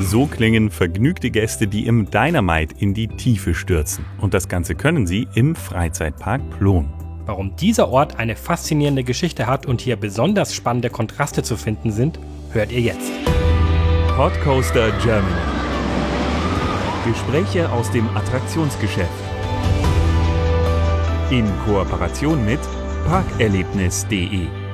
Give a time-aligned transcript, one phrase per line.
[0.00, 4.04] So klingen vergnügte Gäste, die im Dynamite in die Tiefe stürzen.
[4.18, 6.92] Und das Ganze können sie im Freizeitpark Plon.
[7.24, 12.20] Warum dieser Ort eine faszinierende Geschichte hat und hier besonders spannende Kontraste zu finden sind,
[12.52, 13.10] hört ihr jetzt.
[14.16, 15.34] Podcoaster Germany.
[17.06, 19.10] Gespräche aus dem Attraktionsgeschäft.
[21.30, 22.60] In Kooperation mit
[23.06, 24.65] parkerlebnis.de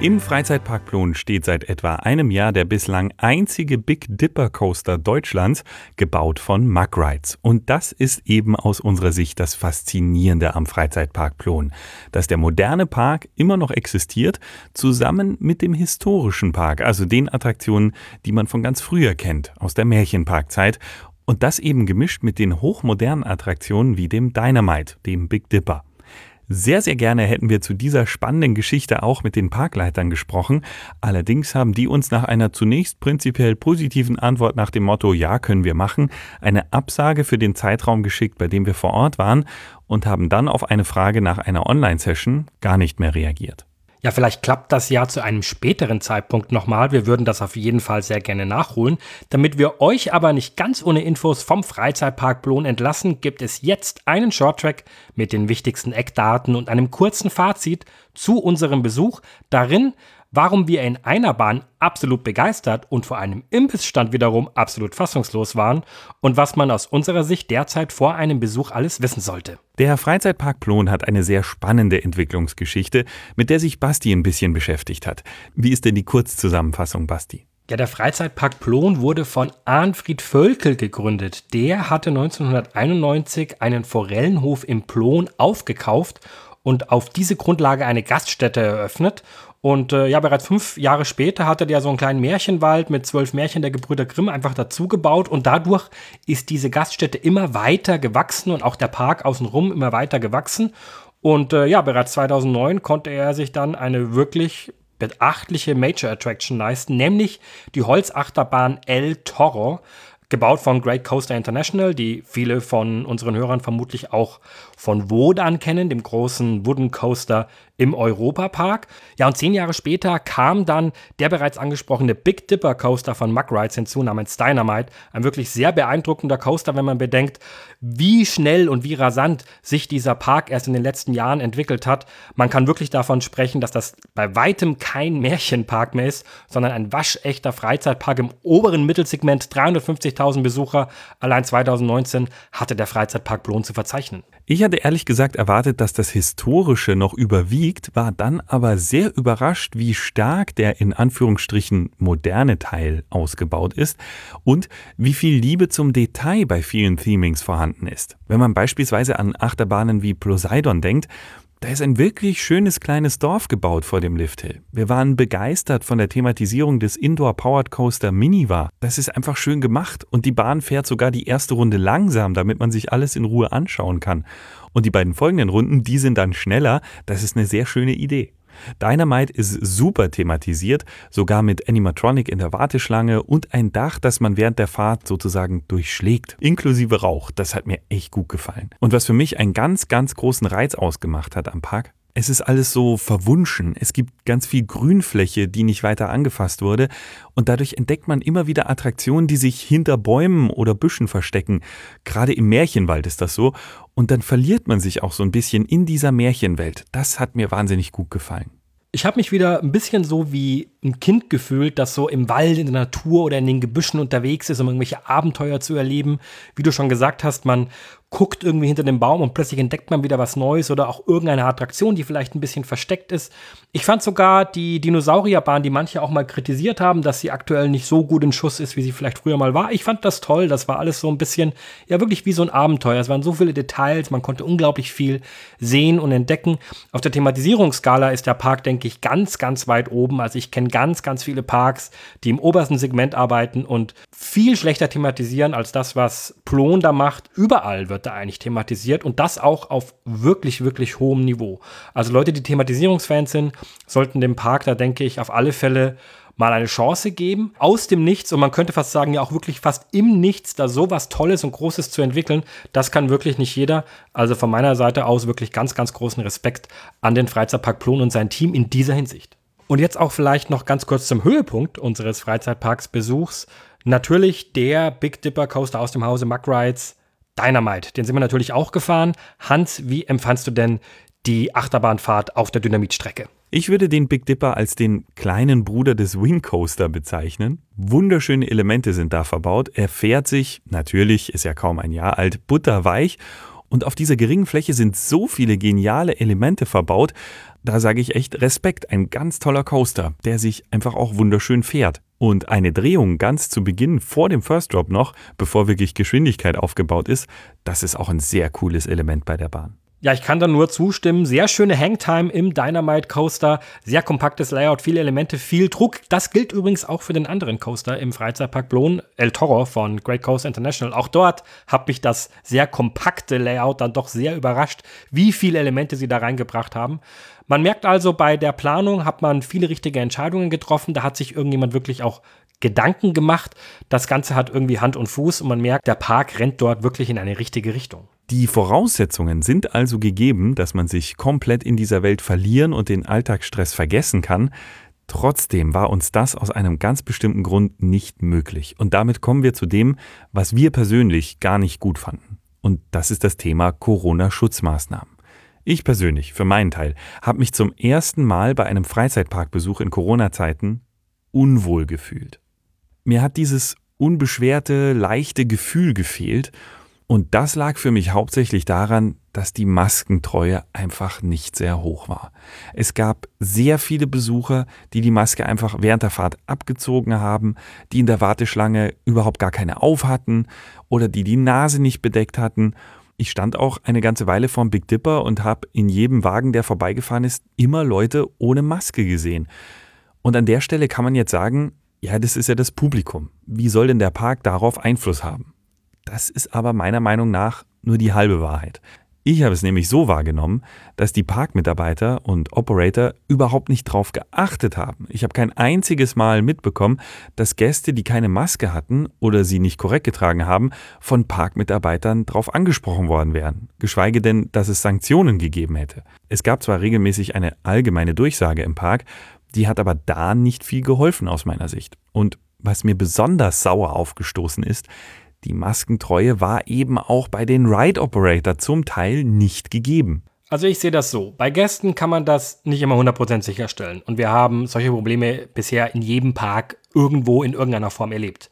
[0.00, 5.64] im Freizeitpark Plon steht seit etwa einem Jahr der bislang einzige Big Dipper Coaster Deutschlands,
[5.96, 7.36] gebaut von Mug Rides.
[7.42, 11.72] Und das ist eben aus unserer Sicht das Faszinierende am Freizeitpark Plon,
[12.12, 14.38] dass der moderne Park immer noch existiert,
[14.72, 17.92] zusammen mit dem historischen Park, also den Attraktionen,
[18.24, 20.78] die man von ganz früher kennt, aus der Märchenparkzeit.
[21.24, 25.82] Und das eben gemischt mit den hochmodernen Attraktionen wie dem Dynamite, dem Big Dipper.
[26.50, 30.64] Sehr, sehr gerne hätten wir zu dieser spannenden Geschichte auch mit den Parkleitern gesprochen.
[31.02, 35.64] Allerdings haben die uns nach einer zunächst prinzipiell positiven Antwort nach dem Motto Ja, können
[35.64, 39.44] wir machen, eine Absage für den Zeitraum geschickt, bei dem wir vor Ort waren
[39.86, 43.67] und haben dann auf eine Frage nach einer Online-Session gar nicht mehr reagiert.
[44.08, 46.92] Ja, vielleicht klappt das ja zu einem späteren Zeitpunkt nochmal.
[46.92, 48.96] Wir würden das auf jeden Fall sehr gerne nachholen.
[49.28, 54.08] Damit wir euch aber nicht ganz ohne Infos vom Freizeitpark Blon entlassen, gibt es jetzt
[54.08, 59.20] einen Shorttrack mit den wichtigsten Eckdaten und einem kurzen Fazit zu unserem Besuch.
[59.50, 59.92] Darin
[60.30, 65.82] warum wir in einer Bahn absolut begeistert und vor einem Imbissstand wiederum absolut fassungslos waren
[66.20, 69.58] und was man aus unserer Sicht derzeit vor einem Besuch alles wissen sollte.
[69.78, 73.04] Der Freizeitpark Plon hat eine sehr spannende Entwicklungsgeschichte,
[73.36, 75.22] mit der sich Basti ein bisschen beschäftigt hat.
[75.54, 77.46] Wie ist denn die Kurzzusammenfassung, Basti?
[77.70, 81.52] Ja, der Freizeitpark Plon wurde von Arnfried Völkel gegründet.
[81.52, 86.20] Der hatte 1991 einen Forellenhof im Plon aufgekauft
[86.62, 89.22] und auf diese Grundlage eine Gaststätte eröffnet
[89.60, 93.34] und äh, ja, bereits fünf Jahre später hatte der so einen kleinen Märchenwald mit zwölf
[93.34, 95.88] Märchen der Gebrüder Grimm einfach dazu gebaut und dadurch
[96.26, 100.74] ist diese Gaststätte immer weiter gewachsen und auch der Park außenrum immer weiter gewachsen.
[101.20, 106.96] Und äh, ja, bereits 2009 konnte er sich dann eine wirklich beachtliche Major Attraction leisten,
[106.96, 107.40] nämlich
[107.74, 109.80] die Holzachterbahn El Toro,
[110.28, 114.40] gebaut von Great Coaster International, die viele von unseren Hörern vermutlich auch
[114.78, 118.86] von Wodan kennen, dem großen Wooden Coaster im Europapark.
[119.18, 123.50] Ja, und zehn Jahre später kam dann der bereits angesprochene Big Dipper Coaster von Muck
[123.50, 124.92] Rides hinzu, namens Dynamite.
[125.12, 127.40] Ein wirklich sehr beeindruckender Coaster, wenn man bedenkt,
[127.80, 132.06] wie schnell und wie rasant sich dieser Park erst in den letzten Jahren entwickelt hat.
[132.36, 136.92] Man kann wirklich davon sprechen, dass das bei weitem kein Märchenpark mehr ist, sondern ein
[136.92, 139.44] waschechter Freizeitpark im oberen Mittelsegment.
[139.44, 140.88] 350.000 Besucher.
[141.18, 144.22] Allein 2019 hatte der Freizeitpark Blon zu verzeichnen.
[144.46, 149.76] Ich hatte ehrlich gesagt erwartet, dass das Historische noch überwiegt, war dann aber sehr überrascht,
[149.76, 153.96] wie stark der in Anführungsstrichen moderne Teil ausgebaut ist
[154.44, 154.68] und
[154.98, 158.18] wie viel Liebe zum Detail bei vielen Themings vorhanden ist.
[158.26, 161.08] Wenn man beispielsweise an Achterbahnen wie Poseidon denkt,
[161.60, 164.62] da ist ein wirklich schönes kleines Dorf gebaut vor dem Lifthill.
[164.70, 168.70] Wir waren begeistert von der Thematisierung des Indoor Powered Coaster Miniva.
[168.80, 172.60] Das ist einfach schön gemacht und die Bahn fährt sogar die erste Runde langsam, damit
[172.60, 174.24] man sich alles in Ruhe anschauen kann.
[174.72, 176.80] Und die beiden folgenden Runden, die sind dann schneller.
[177.06, 178.32] Das ist eine sehr schöne Idee.
[178.82, 184.36] Dynamite ist super thematisiert, sogar mit Animatronic in der Warteschlange und ein Dach, das man
[184.36, 187.30] während der Fahrt sozusagen durchschlägt, inklusive Rauch.
[187.30, 188.70] Das hat mir echt gut gefallen.
[188.80, 192.40] Und was für mich einen ganz, ganz großen Reiz ausgemacht hat am Park, es ist
[192.40, 193.74] alles so verwunschen.
[193.78, 196.88] Es gibt ganz viel Grünfläche, die nicht weiter angefasst wurde.
[197.34, 201.60] Und dadurch entdeckt man immer wieder Attraktionen, die sich hinter Bäumen oder Büschen verstecken.
[202.04, 203.52] Gerade im Märchenwald ist das so.
[203.94, 206.86] Und dann verliert man sich auch so ein bisschen in dieser Märchenwelt.
[206.92, 208.50] Das hat mir wahnsinnig gut gefallen.
[208.90, 212.56] Ich habe mich wieder ein bisschen so wie ein Kind gefühlt, das so im Wald,
[212.56, 216.20] in der Natur oder in den Gebüschen unterwegs ist, um irgendwelche Abenteuer zu erleben.
[216.56, 217.68] Wie du schon gesagt hast, man
[218.10, 221.44] guckt irgendwie hinter dem Baum und plötzlich entdeckt man wieder was Neues oder auch irgendeine
[221.44, 223.30] Attraktion, die vielleicht ein bisschen versteckt ist.
[223.72, 227.84] Ich fand sogar die Dinosaurierbahn, die manche auch mal kritisiert haben, dass sie aktuell nicht
[227.84, 229.72] so gut in Schuss ist, wie sie vielleicht früher mal war.
[229.72, 230.48] Ich fand das toll.
[230.48, 231.52] Das war alles so ein bisschen,
[231.86, 232.98] ja, wirklich wie so ein Abenteuer.
[232.98, 235.20] Es waren so viele Details, man konnte unglaublich viel
[235.58, 236.56] sehen und entdecken.
[236.92, 240.22] Auf der Thematisierungsskala ist der Park, denke ich, ganz, ganz weit oben.
[240.22, 241.90] Also ich kenne ganz, ganz viele Parks,
[242.24, 247.28] die im obersten Segment arbeiten und viel schlechter thematisieren als das, was Plon da macht.
[247.34, 251.58] Überall wird wird da eigentlich thematisiert und das auch auf wirklich, wirklich hohem Niveau.
[251.94, 253.52] Also Leute, die Thematisierungsfans sind,
[253.88, 255.96] sollten dem Park da, denke ich, auf alle Fälle
[256.36, 259.58] mal eine Chance geben, aus dem Nichts und man könnte fast sagen, ja auch wirklich
[259.58, 263.84] fast im Nichts da sowas Tolles und Großes zu entwickeln, das kann wirklich nicht jeder.
[264.12, 266.68] Also von meiner Seite aus wirklich ganz, ganz großen Respekt
[267.00, 269.36] an den Freizeitpark Plon und sein Team in dieser Hinsicht.
[269.66, 273.48] Und jetzt auch vielleicht noch ganz kurz zum Höhepunkt unseres Freizeitparks Besuchs.
[273.84, 276.97] Natürlich der Big Dipper Coaster aus dem Hause Muck Rides,
[277.38, 277.92] Dynamite.
[277.92, 279.12] Den sind wir natürlich auch gefahren.
[279.38, 280.80] Hans, wie empfandst du denn
[281.26, 283.28] die Achterbahnfahrt auf der Dynamitstrecke?
[283.50, 287.62] Ich würde den Big Dipper als den kleinen Bruder des Wing Coaster bezeichnen.
[287.76, 289.70] Wunderschöne Elemente sind da verbaut.
[289.74, 293.18] Er fährt sich, natürlich ist er kaum ein Jahr alt, butterweich.
[293.70, 297.12] Und auf dieser geringen Fläche sind so viele geniale Elemente verbaut.
[297.68, 298.90] Da sage ich echt Respekt.
[298.90, 302.00] Ein ganz toller Coaster, der sich einfach auch wunderschön fährt.
[302.16, 307.10] Und eine Drehung ganz zu Beginn vor dem First Drop noch, bevor wirklich Geschwindigkeit aufgebaut
[307.10, 307.26] ist,
[307.64, 309.76] das ist auch ein sehr cooles Element bei der Bahn.
[310.00, 311.26] Ja, ich kann da nur zustimmen.
[311.26, 313.58] Sehr schöne Hangtime im Dynamite Coaster.
[313.84, 316.02] Sehr kompaktes Layout, viele Elemente, viel Druck.
[316.08, 320.22] Das gilt übrigens auch für den anderen Coaster im Freizeitpark Blon, El Toro von Great
[320.22, 320.94] Coast International.
[320.94, 325.96] Auch dort hat mich das sehr kompakte Layout dann doch sehr überrascht, wie viele Elemente
[325.96, 327.00] sie da reingebracht haben.
[327.48, 330.94] Man merkt also, bei der Planung hat man viele richtige Entscheidungen getroffen.
[330.94, 332.22] Da hat sich irgendjemand wirklich auch
[332.60, 333.56] Gedanken gemacht.
[333.88, 337.10] Das Ganze hat irgendwie Hand und Fuß und man merkt, der Park rennt dort wirklich
[337.10, 338.06] in eine richtige Richtung.
[338.30, 343.06] Die Voraussetzungen sind also gegeben, dass man sich komplett in dieser Welt verlieren und den
[343.06, 344.50] Alltagsstress vergessen kann.
[345.06, 348.74] Trotzdem war uns das aus einem ganz bestimmten Grund nicht möglich.
[348.78, 349.96] Und damit kommen wir zu dem,
[350.30, 352.36] was wir persönlich gar nicht gut fanden.
[352.60, 355.16] Und das ist das Thema Corona-Schutzmaßnahmen.
[355.64, 360.82] Ich persönlich, für meinen Teil, habe mich zum ersten Mal bei einem Freizeitparkbesuch in Corona-Zeiten
[361.30, 362.40] unwohl gefühlt.
[363.04, 366.52] Mir hat dieses unbeschwerte, leichte Gefühl gefehlt
[367.10, 372.32] und das lag für mich hauptsächlich daran, dass die Maskentreue einfach nicht sehr hoch war.
[372.74, 377.54] Es gab sehr viele Besucher, die die Maske einfach während der Fahrt abgezogen haben,
[377.92, 380.48] die in der Warteschlange überhaupt gar keine auf hatten
[380.90, 382.74] oder die die Nase nicht bedeckt hatten.
[383.16, 386.62] Ich stand auch eine ganze Weile vorm Big Dipper und habe in jedem Wagen, der
[386.62, 389.48] vorbeigefahren ist, immer Leute ohne Maske gesehen.
[390.20, 391.72] Und an der Stelle kann man jetzt sagen,
[392.02, 393.30] ja, das ist ja das Publikum.
[393.46, 395.54] Wie soll denn der Park darauf Einfluss haben?
[396.10, 398.80] Das ist aber meiner Meinung nach nur die halbe Wahrheit.
[399.24, 400.64] Ich habe es nämlich so wahrgenommen,
[400.96, 405.06] dass die Parkmitarbeiter und Operator überhaupt nicht drauf geachtet haben.
[405.10, 406.98] Ich habe kein einziges Mal mitbekommen,
[407.36, 412.54] dass Gäste, die keine Maske hatten oder sie nicht korrekt getragen haben, von Parkmitarbeitern darauf
[412.54, 413.68] angesprochen worden wären.
[413.78, 416.04] Geschweige denn, dass es Sanktionen gegeben hätte.
[416.30, 419.04] Es gab zwar regelmäßig eine allgemeine Durchsage im Park,
[419.54, 421.98] die hat aber da nicht viel geholfen aus meiner Sicht.
[422.12, 424.88] Und was mir besonders sauer aufgestoßen ist,
[425.44, 430.24] die Maskentreue war eben auch bei den Ride Operator zum Teil nicht gegeben.
[430.50, 431.34] Also ich sehe das so.
[431.36, 434.02] Bei Gästen kann man das nicht immer 100% sicherstellen.
[434.06, 438.50] Und wir haben solche Probleme bisher in jedem Park irgendwo in irgendeiner Form erlebt.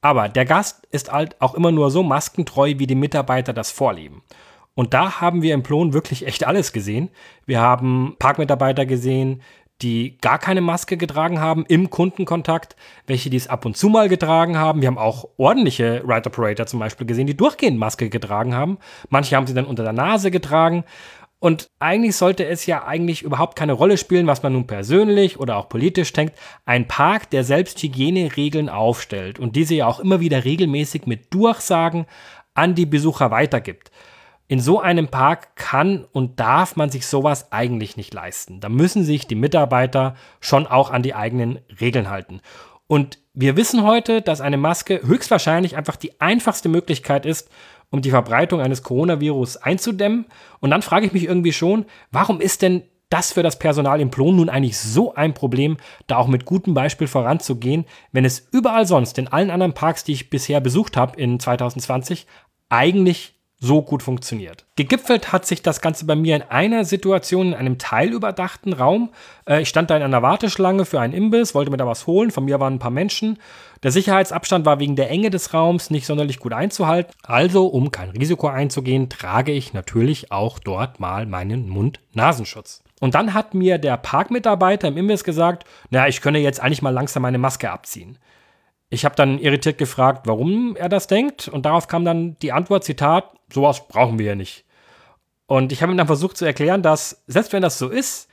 [0.00, 4.22] Aber der Gast ist halt auch immer nur so maskentreu, wie die Mitarbeiter das vorleben.
[4.74, 7.10] Und da haben wir im Plon wirklich echt alles gesehen.
[7.46, 9.42] Wir haben Parkmitarbeiter gesehen,
[9.82, 12.76] die gar keine Maske getragen haben im Kundenkontakt,
[13.06, 14.80] welche die es ab und zu mal getragen haben.
[14.80, 18.78] Wir haben auch ordentliche Ride Operator zum Beispiel gesehen, die durchgehend Maske getragen haben.
[19.08, 20.84] Manche haben sie dann unter der Nase getragen.
[21.40, 25.56] Und eigentlich sollte es ja eigentlich überhaupt keine Rolle spielen, was man nun persönlich oder
[25.56, 26.34] auch politisch denkt.
[26.64, 32.06] Ein Park, der selbst Hygieneregeln aufstellt und diese ja auch immer wieder regelmäßig mit Durchsagen
[32.54, 33.90] an die Besucher weitergibt.
[34.46, 38.60] In so einem Park kann und darf man sich sowas eigentlich nicht leisten.
[38.60, 42.40] Da müssen sich die Mitarbeiter schon auch an die eigenen Regeln halten.
[42.86, 47.50] Und wir wissen heute, dass eine Maske höchstwahrscheinlich einfach die einfachste Möglichkeit ist,
[47.90, 50.26] um die Verbreitung eines Coronavirus einzudämmen.
[50.60, 54.10] Und dann frage ich mich irgendwie schon, warum ist denn das für das Personal im
[54.10, 58.86] Plon nun eigentlich so ein Problem, da auch mit gutem Beispiel voranzugehen, wenn es überall
[58.86, 62.26] sonst in allen anderen Parks, die ich bisher besucht habe in 2020,
[62.68, 64.66] eigentlich so gut funktioniert.
[64.76, 69.10] Gegipfelt hat sich das Ganze bei mir in einer Situation in einem teilüberdachten Raum.
[69.48, 72.30] Äh, ich stand da in einer Warteschlange für einen Imbiss, wollte mir da was holen.
[72.30, 73.38] Von mir waren ein paar Menschen.
[73.82, 77.12] Der Sicherheitsabstand war wegen der Enge des Raums nicht sonderlich gut einzuhalten.
[77.22, 82.82] Also, um kein Risiko einzugehen, trage ich natürlich auch dort mal meinen Mund-Nasenschutz.
[83.00, 86.90] Und dann hat mir der Parkmitarbeiter im Imbiss gesagt, naja, ich könne jetzt eigentlich mal
[86.90, 88.18] langsam meine Maske abziehen.
[88.94, 91.48] Ich habe dann irritiert gefragt, warum er das denkt.
[91.48, 94.64] Und darauf kam dann die Antwort, Zitat, sowas brauchen wir ja nicht.
[95.46, 98.28] Und ich habe ihm dann versucht zu erklären, dass, selbst wenn das so ist,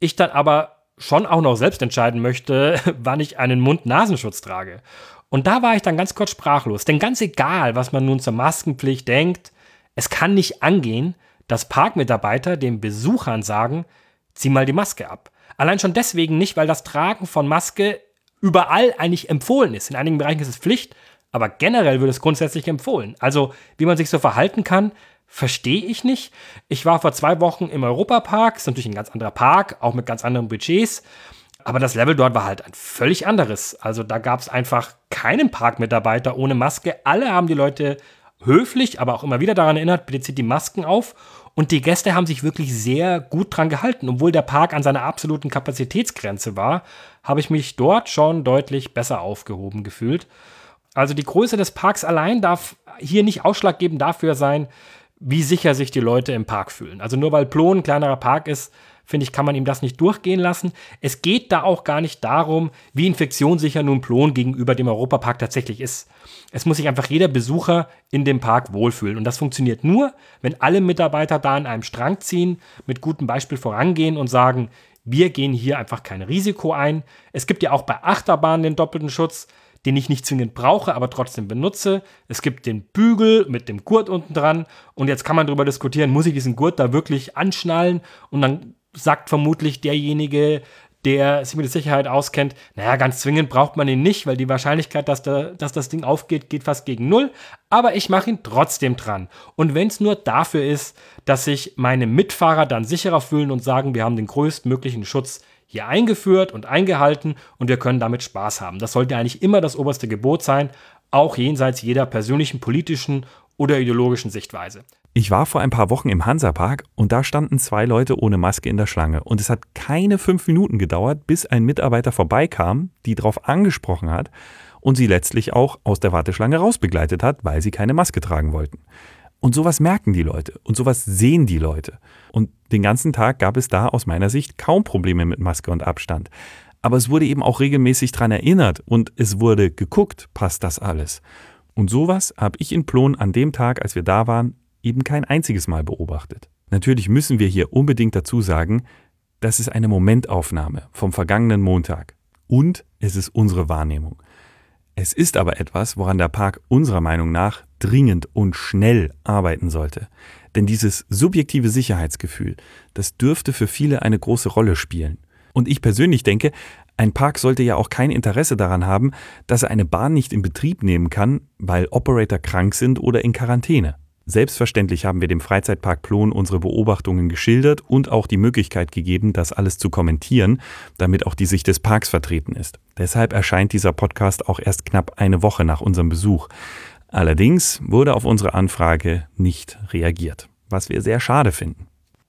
[0.00, 4.80] ich dann aber schon auch noch selbst entscheiden möchte, wann ich einen Mund-Nasenschutz trage.
[5.28, 6.86] Und da war ich dann ganz kurz sprachlos.
[6.86, 9.52] Denn ganz egal, was man nun zur Maskenpflicht denkt,
[9.96, 11.14] es kann nicht angehen,
[11.46, 13.84] dass Parkmitarbeiter den Besuchern sagen,
[14.32, 15.30] zieh mal die Maske ab.
[15.58, 18.00] Allein schon deswegen nicht, weil das Tragen von Maske
[18.40, 19.90] überall eigentlich empfohlen ist.
[19.90, 20.94] In einigen Bereichen ist es Pflicht,
[21.32, 23.14] aber generell wird es grundsätzlich empfohlen.
[23.18, 24.92] Also, wie man sich so verhalten kann,
[25.26, 26.32] verstehe ich nicht.
[26.68, 30.06] Ich war vor zwei Wochen im Europapark, ist natürlich ein ganz anderer Park, auch mit
[30.06, 31.02] ganz anderen Budgets.
[31.64, 33.74] Aber das Level dort war halt ein völlig anderes.
[33.74, 37.04] Also da gab es einfach keinen Parkmitarbeiter ohne Maske.
[37.04, 37.96] Alle haben die Leute
[38.44, 41.14] höflich, aber auch immer wieder daran erinnert, bitte zieht die Masken auf.
[41.56, 44.10] Und die Gäste haben sich wirklich sehr gut dran gehalten.
[44.10, 46.82] Obwohl der Park an seiner absoluten Kapazitätsgrenze war,
[47.22, 50.26] habe ich mich dort schon deutlich besser aufgehoben gefühlt.
[50.92, 54.68] Also die Größe des Parks allein darf hier nicht ausschlaggebend dafür sein,
[55.18, 57.00] wie sicher sich die Leute im Park fühlen.
[57.00, 58.72] Also nur weil Plon ein kleinerer Park ist,
[59.06, 60.72] finde ich, kann man ihm das nicht durchgehen lassen.
[61.00, 65.80] Es geht da auch gar nicht darum, wie infektionssicher nun Plon gegenüber dem Europapark tatsächlich
[65.80, 66.08] ist.
[66.50, 69.16] Es muss sich einfach jeder Besucher in dem Park wohlfühlen.
[69.16, 73.58] Und das funktioniert nur, wenn alle Mitarbeiter da an einem Strang ziehen, mit gutem Beispiel
[73.58, 74.68] vorangehen und sagen,
[75.04, 77.04] wir gehen hier einfach kein Risiko ein.
[77.32, 79.46] Es gibt ja auch bei Achterbahnen den doppelten Schutz
[79.86, 82.02] den ich nicht zwingend brauche, aber trotzdem benutze.
[82.26, 84.66] Es gibt den Bügel mit dem Gurt unten dran.
[84.94, 88.00] Und jetzt kann man darüber diskutieren, muss ich diesen Gurt da wirklich anschnallen?
[88.30, 90.62] Und dann sagt vermutlich derjenige,
[91.06, 94.48] der sich mit der Sicherheit auskennt, naja, ganz zwingend braucht man ihn nicht, weil die
[94.48, 97.30] Wahrscheinlichkeit, dass, da, dass das Ding aufgeht, geht fast gegen null.
[97.70, 99.28] Aber ich mache ihn trotzdem dran.
[99.54, 103.94] Und wenn es nur dafür ist, dass sich meine Mitfahrer dann sicherer fühlen und sagen,
[103.94, 108.80] wir haben den größtmöglichen Schutz hier eingeführt und eingehalten und wir können damit Spaß haben.
[108.80, 110.70] Das sollte eigentlich immer das oberste Gebot sein,
[111.12, 113.26] auch jenseits jeder persönlichen, politischen
[113.56, 114.84] oder ideologischen Sichtweise.
[115.18, 118.68] Ich war vor ein paar Wochen im Hansapark und da standen zwei Leute ohne Maske
[118.68, 119.24] in der Schlange.
[119.24, 124.30] Und es hat keine fünf Minuten gedauert, bis ein Mitarbeiter vorbeikam, die darauf angesprochen hat
[124.82, 128.80] und sie letztlich auch aus der Warteschlange rausbegleitet hat, weil sie keine Maske tragen wollten.
[129.40, 131.98] Und sowas merken die Leute und sowas sehen die Leute.
[132.30, 135.82] Und den ganzen Tag gab es da aus meiner Sicht kaum Probleme mit Maske und
[135.82, 136.28] Abstand.
[136.82, 141.22] Aber es wurde eben auch regelmäßig daran erinnert und es wurde geguckt, passt das alles.
[141.72, 144.56] Und sowas habe ich in Plon an dem Tag, als wir da waren,
[144.86, 146.48] eben kein einziges Mal beobachtet.
[146.70, 148.84] Natürlich müssen wir hier unbedingt dazu sagen,
[149.40, 152.14] das ist eine Momentaufnahme vom vergangenen Montag.
[152.46, 154.22] Und es ist unsere Wahrnehmung.
[154.94, 160.08] Es ist aber etwas, woran der Park unserer Meinung nach dringend und schnell arbeiten sollte.
[160.54, 162.56] Denn dieses subjektive Sicherheitsgefühl,
[162.94, 165.18] das dürfte für viele eine große Rolle spielen.
[165.52, 166.52] Und ich persönlich denke,
[166.96, 169.10] ein Park sollte ja auch kein Interesse daran haben,
[169.46, 173.32] dass er eine Bahn nicht in Betrieb nehmen kann, weil Operator krank sind oder in
[173.32, 173.96] Quarantäne.
[174.28, 179.52] Selbstverständlich haben wir dem Freizeitpark Plon unsere Beobachtungen geschildert und auch die Möglichkeit gegeben, das
[179.52, 180.60] alles zu kommentieren,
[180.98, 182.80] damit auch die Sicht des Parks vertreten ist.
[182.98, 186.48] Deshalb erscheint dieser Podcast auch erst knapp eine Woche nach unserem Besuch.
[187.06, 191.86] Allerdings wurde auf unsere Anfrage nicht reagiert, was wir sehr schade finden.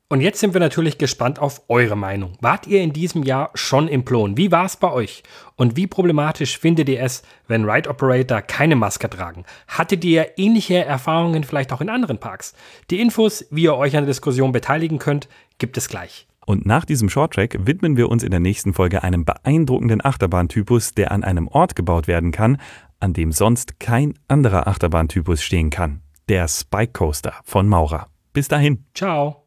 [0.10, 2.38] Und jetzt sind wir natürlich gespannt auf eure Meinung.
[2.40, 4.38] Wart ihr in diesem Jahr schon im Plon?
[4.38, 5.22] Wie war es bei euch?
[5.58, 9.44] Und wie problematisch findet ihr es, wenn Ride Operator keine Maske tragen?
[9.68, 12.54] Hattet ihr ähnliche Erfahrungen vielleicht auch in anderen Parks?
[12.90, 16.26] Die Infos, wie ihr euch an der Diskussion beteiligen könnt, gibt es gleich.
[16.46, 21.12] Und nach diesem Shorttrack widmen wir uns in der nächsten Folge einem beeindruckenden Achterbahntypus, der
[21.12, 22.62] an einem Ort gebaut werden kann,
[23.02, 26.00] an dem sonst kein anderer Achterbahntypus stehen kann.
[26.30, 28.08] Der Spike Coaster von Maurer.
[28.32, 28.86] Bis dahin.
[28.94, 29.47] Ciao.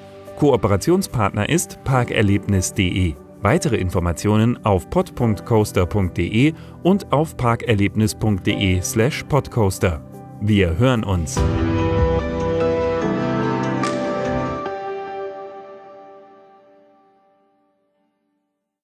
[0.41, 3.13] Kooperationspartner ist parkerlebnis.de.
[3.43, 10.01] Weitere Informationen auf pod.coaster.de und auf parkerlebnis.de slash podcoaster.
[10.41, 11.39] Wir hören uns.